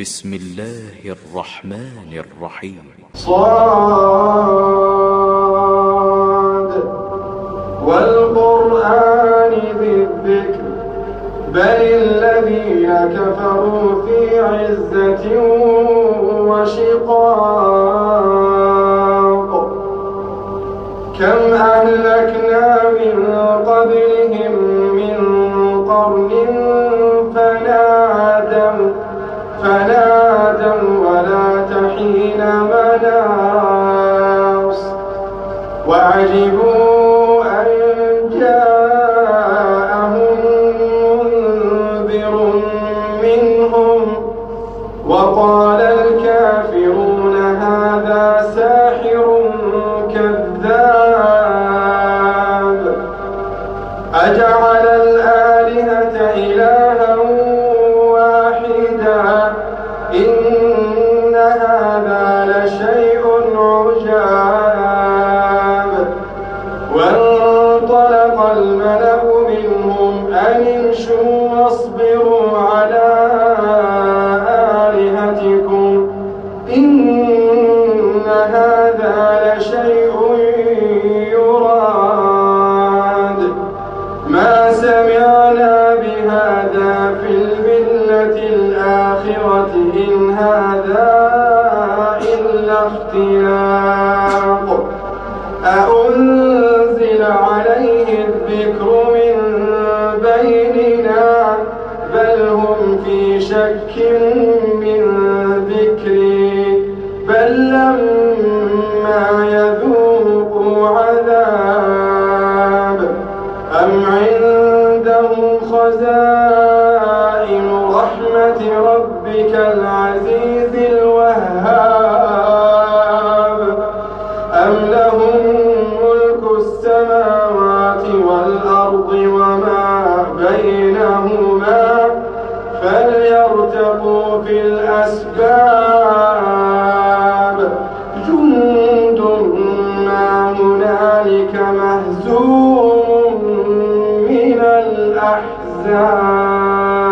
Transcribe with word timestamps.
بسم 0.00 0.34
الله 0.34 1.14
الرحمن 1.16 2.10
الرحيم. 2.12 2.84
صاد 3.14 3.34
والقرآن 7.86 9.52
ذي 9.80 10.46
بل 11.54 11.80
الذين 12.02 12.90
كفروا 13.16 14.02
في 14.02 14.18
عزة 14.38 15.24
وشقاق. 16.50 17.12
كم 21.18 21.40
أهلكنا 21.54 22.66
من 22.98 23.16
قبلهم 23.70 24.54
من 24.98 25.16
قرن 25.88 26.33
وعجبوا 35.88 37.44
أن 37.44 37.66
جاءهم 38.40 38.73
على 72.54 73.43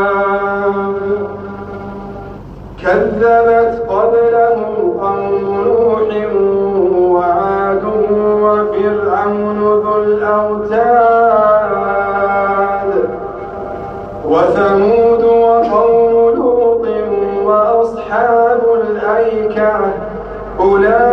الأحزاب 0.02 0.94
كذبت 2.82 3.82
قبلهم 3.88 4.98
قوم 5.00 5.44
نوح 5.66 6.08
وعاد 7.12 7.84
وفرعون 8.42 9.58
ذو 9.58 9.94
الأوتاد 10.02 10.82
وثمود 14.24 15.22
وقوم 15.24 16.12
لوط 16.36 16.86
وأصحاب 17.44 18.60
الأيكة 18.74 19.72
أولئك 20.60 21.11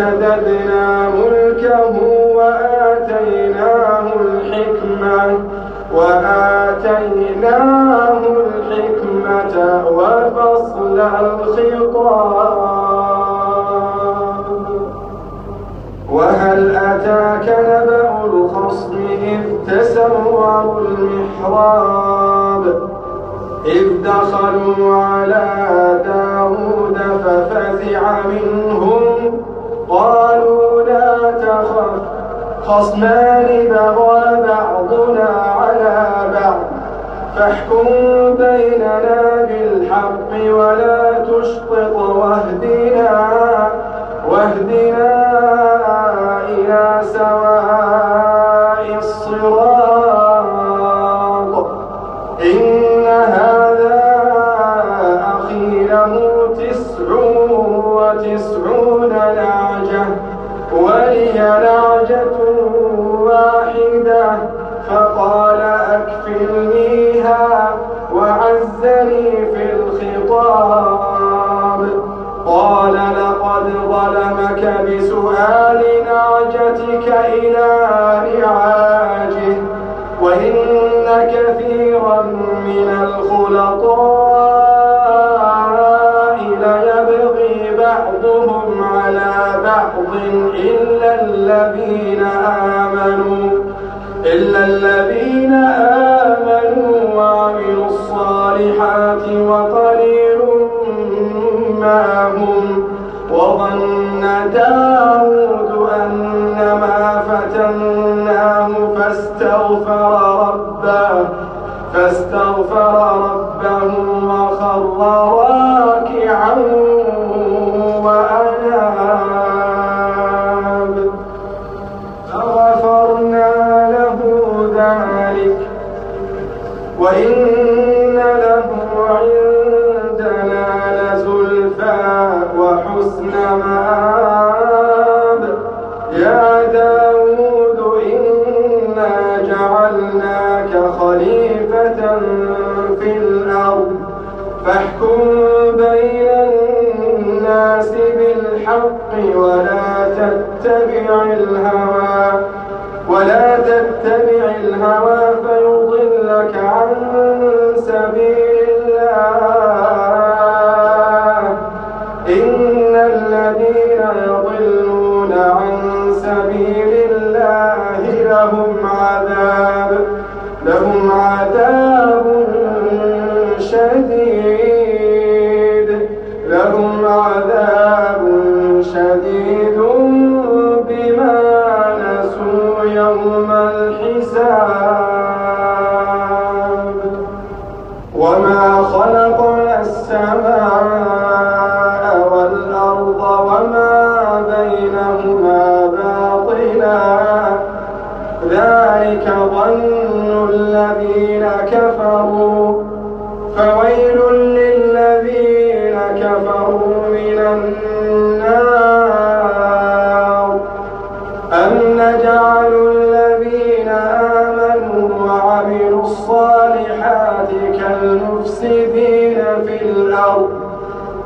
وشددنا 0.00 1.08
ملكه 1.08 1.94
وآتيناه 2.34 4.06
الحكمة 4.20 5.38
وآتيناه 5.94 7.42
الحكمة 8.16 9.54
وفصل 9.90 10.98
الخطاب. 11.58 12.80
وهل 16.12 16.76
أتاك 16.76 17.46
نبأ 17.68 18.24
الخصم 18.24 18.94
إذ 19.22 19.42
تسوروا 19.66 20.80
المحراب؟ 20.80 22.64
إذ 23.66 24.02
دخلوا 24.04 24.94
على 24.96 25.46
داود 26.04 26.98
ففزع 27.24 28.02
منهم 28.26 28.69
خصمان 32.70 33.48
بغى 33.70 34.42
بعضنا 34.46 35.28
على 35.60 35.94
بعض. 36.34 36.60
فاحكم 37.36 37.86
بيننا 38.38 39.46
بالحق 39.48 40.30
ولا 40.54 41.24
تشطط 41.28 41.96
واهدنا 41.96 43.10
واهدنا 44.28 44.89
بسؤال 75.40 75.82
نعجتك 76.04 77.08
إلى 77.08 77.66
رعاجه 78.42 79.56
وإن 80.22 80.54
كثيرا 81.32 82.22
من 82.66 82.88
الخلطاء 83.02 84.40
ليبغي 86.60 87.76
بعضهم 87.78 88.84
على 88.84 89.60
بعض 89.64 90.14
إلا 90.54 91.22
الذين 91.24 92.22
آمنوا 92.84 93.50
إلا 94.24 94.64
الذين 94.64 95.09
فاستغفر 111.92 112.94
ربه 113.24 113.84
وخر 114.24 114.82
راكعا 114.98 115.79
بالحق 148.70 149.38
ولا 149.38 150.08
تتبع 150.18 151.22
الهوى. 151.22 152.46
ولا 153.08 153.56
تتبع 153.56 154.44
الهوى 154.64 155.34
فيضلك 155.42 156.54
عن 156.56 156.94
سبيل 157.76 158.49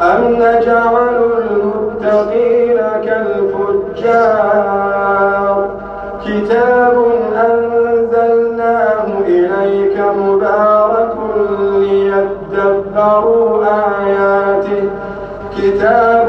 أم 0.05 0.21
نجعل 0.33 1.19
المتقين 1.51 2.79
كالفجار؟ 3.05 4.55
كتاب 6.27 6.97
أنزلناه 7.47 9.07
إليك 9.27 9.97
مبارك 10.19 11.15
ليدبروا 11.79 13.65
آياته. 13.65 14.85
كتاب 15.59 16.29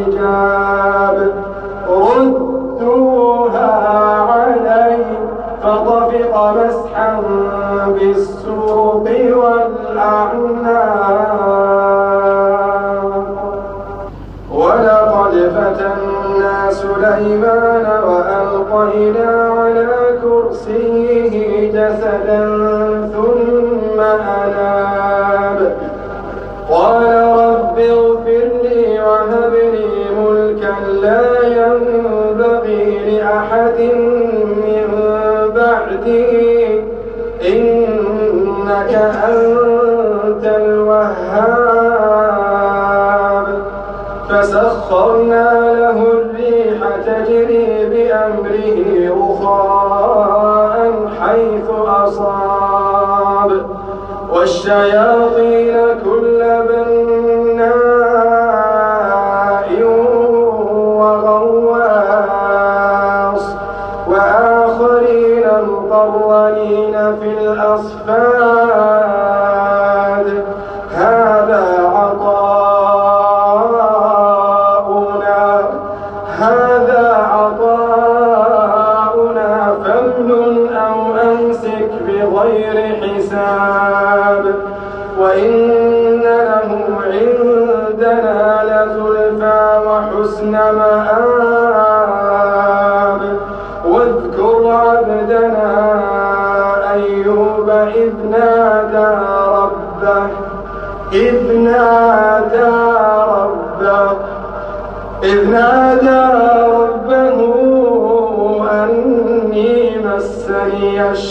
بالحجاب 0.00 1.34
ردوها 1.88 3.19
من 33.96 34.88
بعده 35.54 36.32
إنك 37.48 38.92
أنت 39.28 40.44
الوهاب. 40.44 41.70
فسخرنا 44.28 45.48
له 45.80 45.98
الريح 46.12 46.78
تجري 47.06 47.68
بأمره 47.90 48.78
رخاء 49.20 50.76
حيث 51.20 51.68
أصاب. 51.86 53.50
والشياطين 54.32 55.59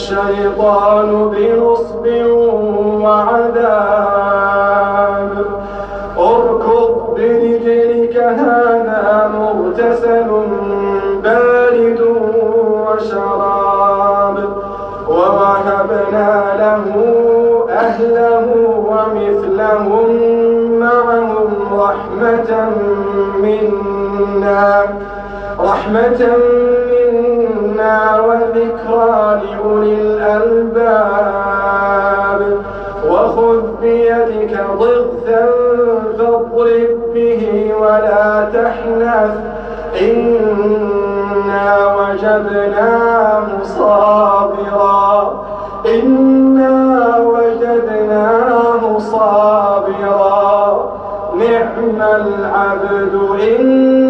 الشيطان 0.10 1.10
بنصب 1.30 2.06
وعذاب. 3.04 3.72
اركض 6.18 6.92
برجلك 7.16 8.16
هذا 8.18 9.32
مغتسل 9.36 10.30
بارد 11.24 12.02
وشراب. 12.88 14.38
ووهبنا 15.10 16.30
له 16.60 16.86
أهله 17.70 18.48
ومثلهم 18.90 20.10
معهم 20.80 21.50
رحمة 21.80 22.52
منا 23.44 24.66
رحمة 25.60 26.20
منا 26.20 26.79
وذكرى 28.28 29.42
لأولي 29.42 29.94
الألباب. 30.02 31.02
وخذ 33.10 33.62
بيدك 33.82 34.54
ضغثا 34.80 35.46
فاضرب 36.18 36.98
به 37.14 37.44
ولا 37.82 38.28
تحنث. 38.54 39.34
إنا 40.02 41.96
وجدناه 41.96 43.48
صابرا 43.64 45.44
إنا 45.86 47.18
وجدناه 47.18 48.98
صابرا 49.00 50.90
نعم 51.40 52.02
العبد 52.02 53.14
إنه 53.60 54.10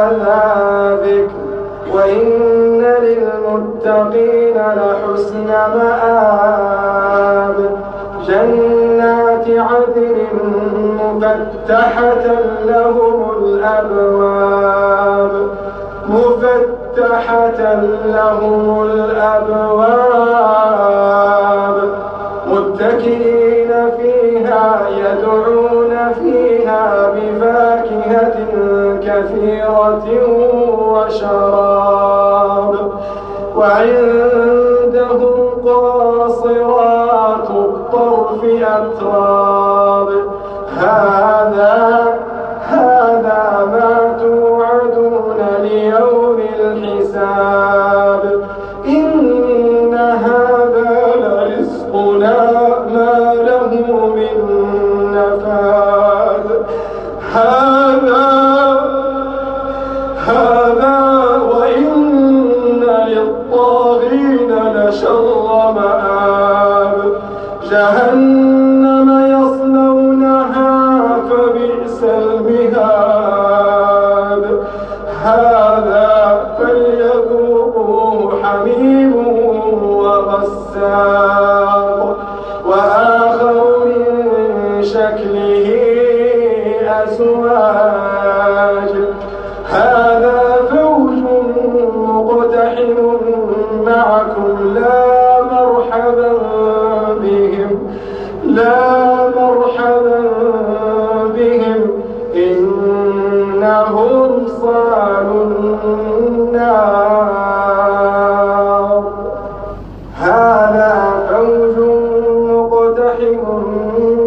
ذكر 1.03 1.39
وإن 1.93 2.81
للمتقين 3.01 4.57
لحسن 4.57 5.47
مآب. 5.47 7.57
جنات 8.27 9.47
عدن 9.47 10.17
مفتحة 10.99 12.25
لهم 12.65 13.17
الأبواب. 13.43 15.33
مفتحة 16.09 17.61
لهم 18.05 18.65
الأبواب. 18.83 20.51
متكئين 22.47 23.71
فيها 23.97 24.65
يدعون 24.97 25.93
فيها 26.21 26.83
بفاكهة 27.15 28.37
كثيرة 29.21 30.05
وشراب 30.93 32.73
وعندهم 33.55 35.35
قاصرات 35.65 37.49
الطرف 37.49 38.43
أتراب. 38.43 40.09
هذا 40.77 41.71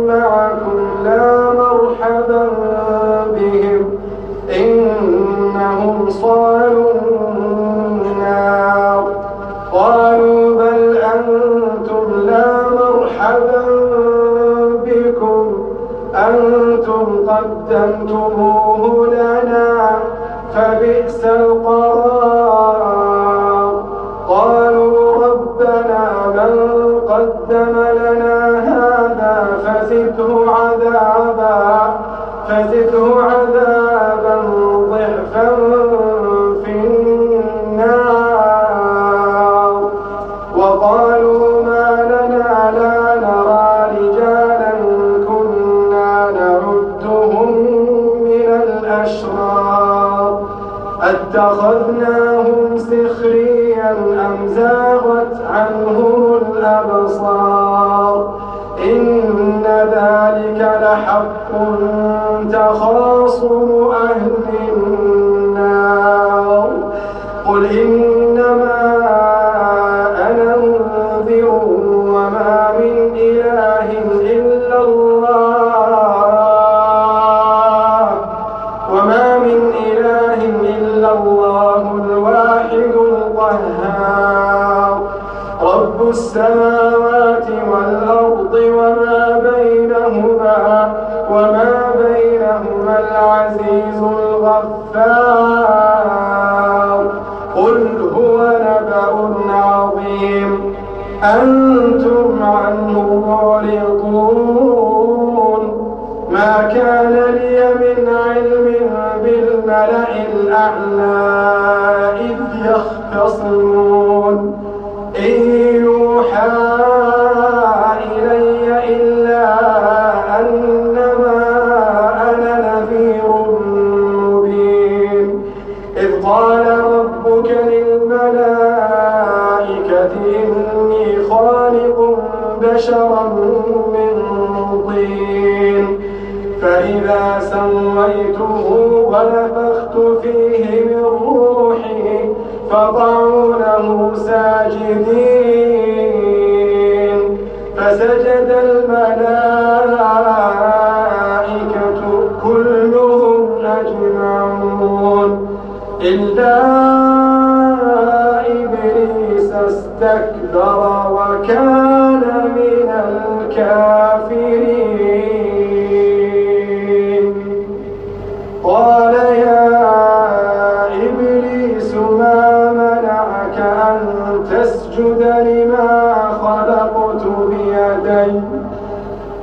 معكم 0.09 0.81
لا 1.05 1.53
مرحبا 1.53 2.49
بهم. 3.35 3.85
إنهم 4.51 6.11
صالوا 6.11 6.93
النار. 6.93 9.05
قالوا 9.73 10.55
بل 10.55 10.97
أنتم 10.97 12.07
لا 12.27 12.69
مرحبا 12.69 13.65
بكم. 14.87 15.47
أنتم 16.15 17.07
قدمتموه 17.29 18.64
أتخذناهم 51.35 52.79
سخريا 52.79 53.93
أم 54.27 54.49
زاغت 54.49 55.37
عنهم 55.51 56.43
الأبصار؟ 56.57 58.35
إن 58.85 59.63
ذلك 59.67 60.61
لحق 60.83 61.51
تخاصم 62.53 63.74
الأعلى 110.55 112.21
إذ 112.21 112.41
يختصمون. 112.71 114.37
إن 115.19 115.35
يوحى 115.85 116.49
إلي 118.13 118.95
إلا 118.95 119.45
أنما 120.41 121.41
أنا 122.31 122.53
نذير 122.67 123.29
مبين. 124.27 125.29
إذ 125.97 126.11
قال 126.27 126.63
ربك 126.69 127.49
للملائكة 127.51 128.55
إني 130.27 131.05
خالق 131.31 131.99
بشرا 132.63 133.25
من 133.95 134.15
طين. 134.89 135.87
فإذا 136.63 137.25
سويته 137.41 138.65
ونفخت 139.07 139.54
فقعوا 142.75 143.55
له 143.55 144.13
ساجدين. 144.15 145.39
فسجد 147.77 148.49
الملائكة 148.65 149.21
كلهم 152.45 153.41
أجمعون. 153.65 155.31
إلا 156.01 156.59
إبليس 158.47 159.51
استكبر 159.53 160.81
وكان 161.13 162.23
من 162.57 162.89
الكافرين. 162.91 163.84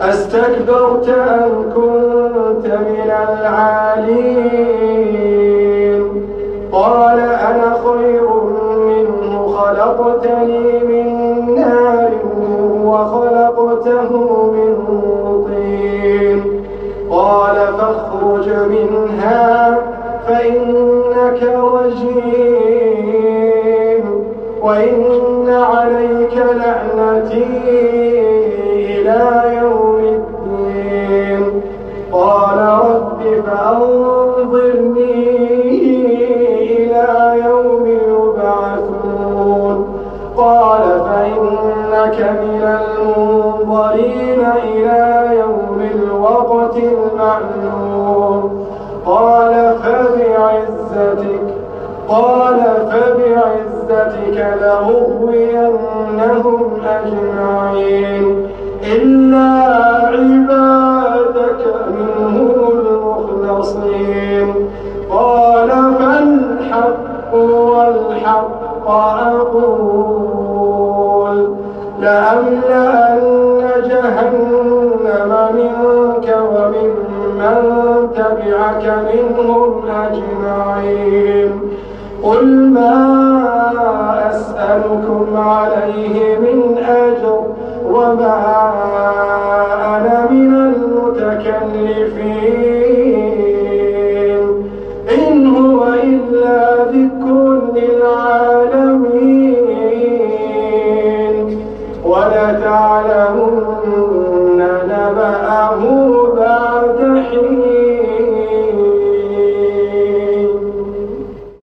أستكبرت 0.01 1.09
أم 1.09 1.51
كنت 1.75 2.65
من 2.65 3.11
العالين. 3.29 4.90
فإنك 42.11 42.39
من 42.43 42.63
المنظرين 42.63 44.41
إلى 44.63 45.29
يوم 45.39 45.79
الوقت 45.95 46.77
المعلوم. 46.77 48.65
قال 49.05 49.75
فبعزتك 49.83 51.41
قال 52.07 52.59
فبعزتك 52.91 54.37
لأغوينهم 54.61 56.59
أجمعين. 56.87 58.25
إلا 58.95 59.50
تبعك 78.81 79.15
منهم 79.15 79.83
أجمعين. 79.89 81.51
قل 82.23 82.69
ما 82.69 84.29
أسألكم 84.29 85.37
عليه 85.37 86.39
من 86.39 86.77
أجر 86.77 87.43
وما 87.85 88.51